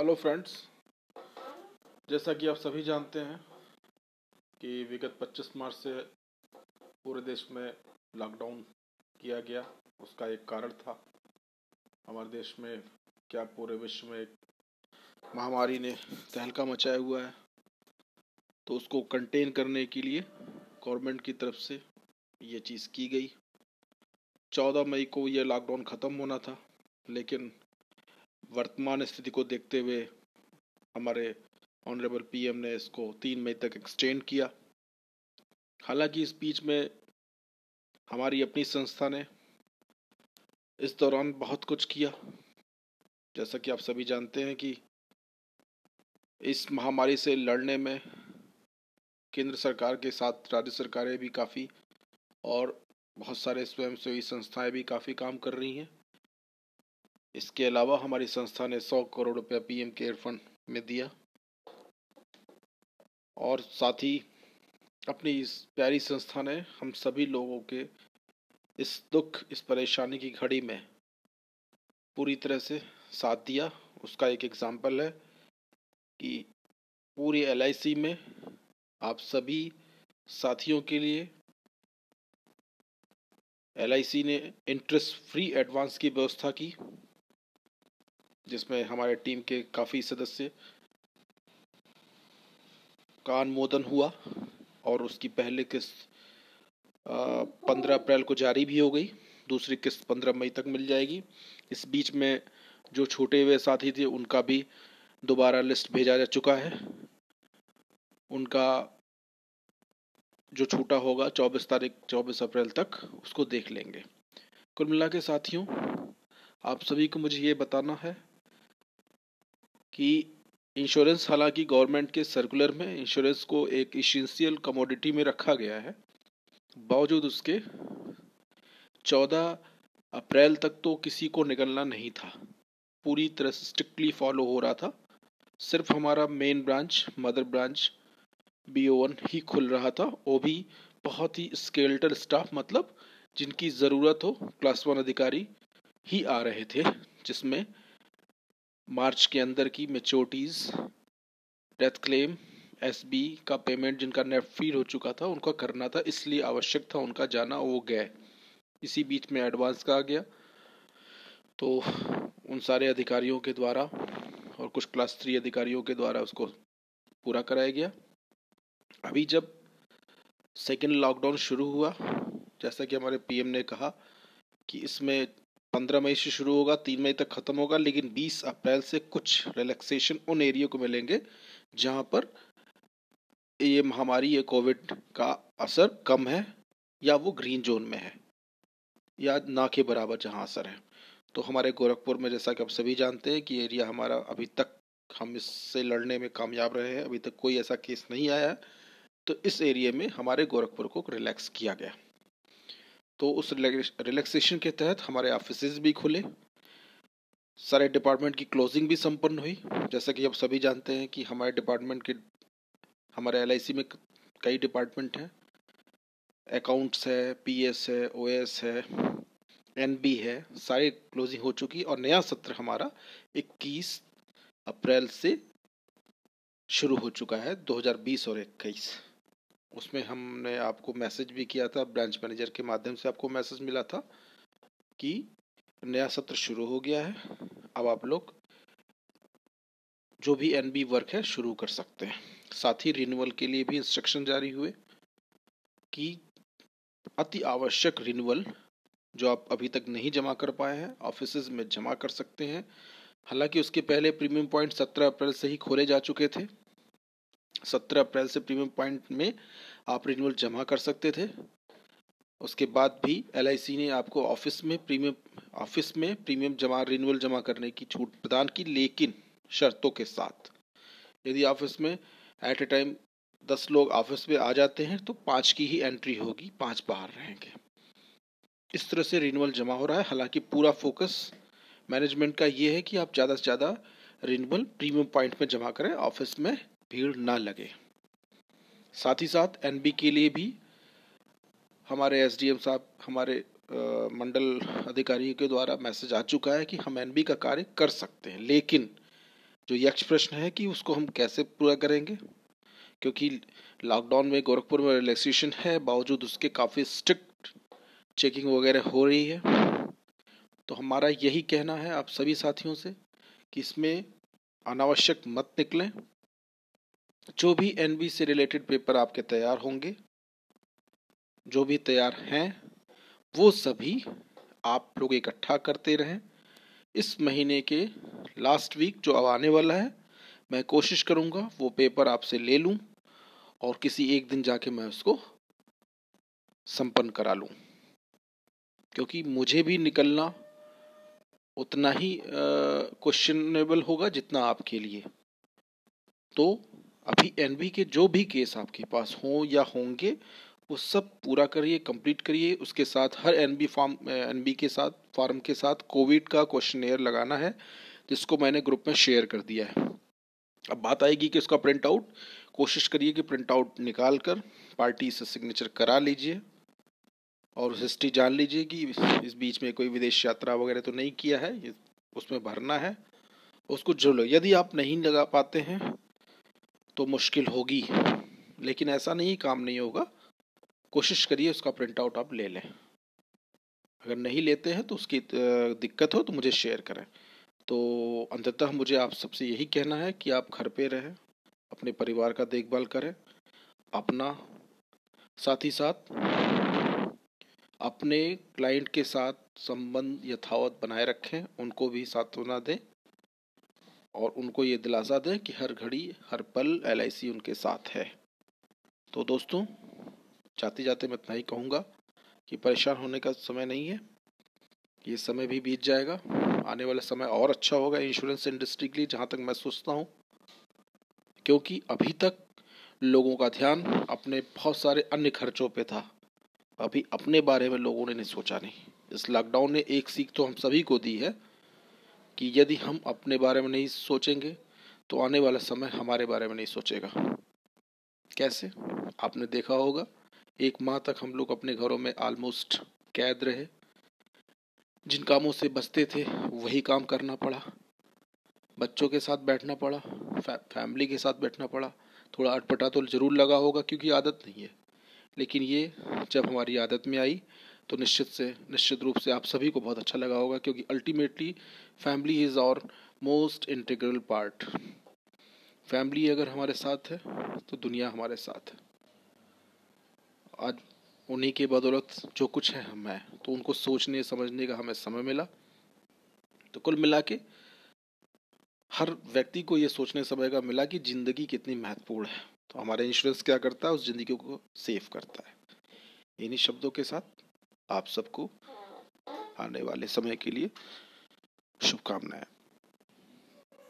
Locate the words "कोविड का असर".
184.44-185.88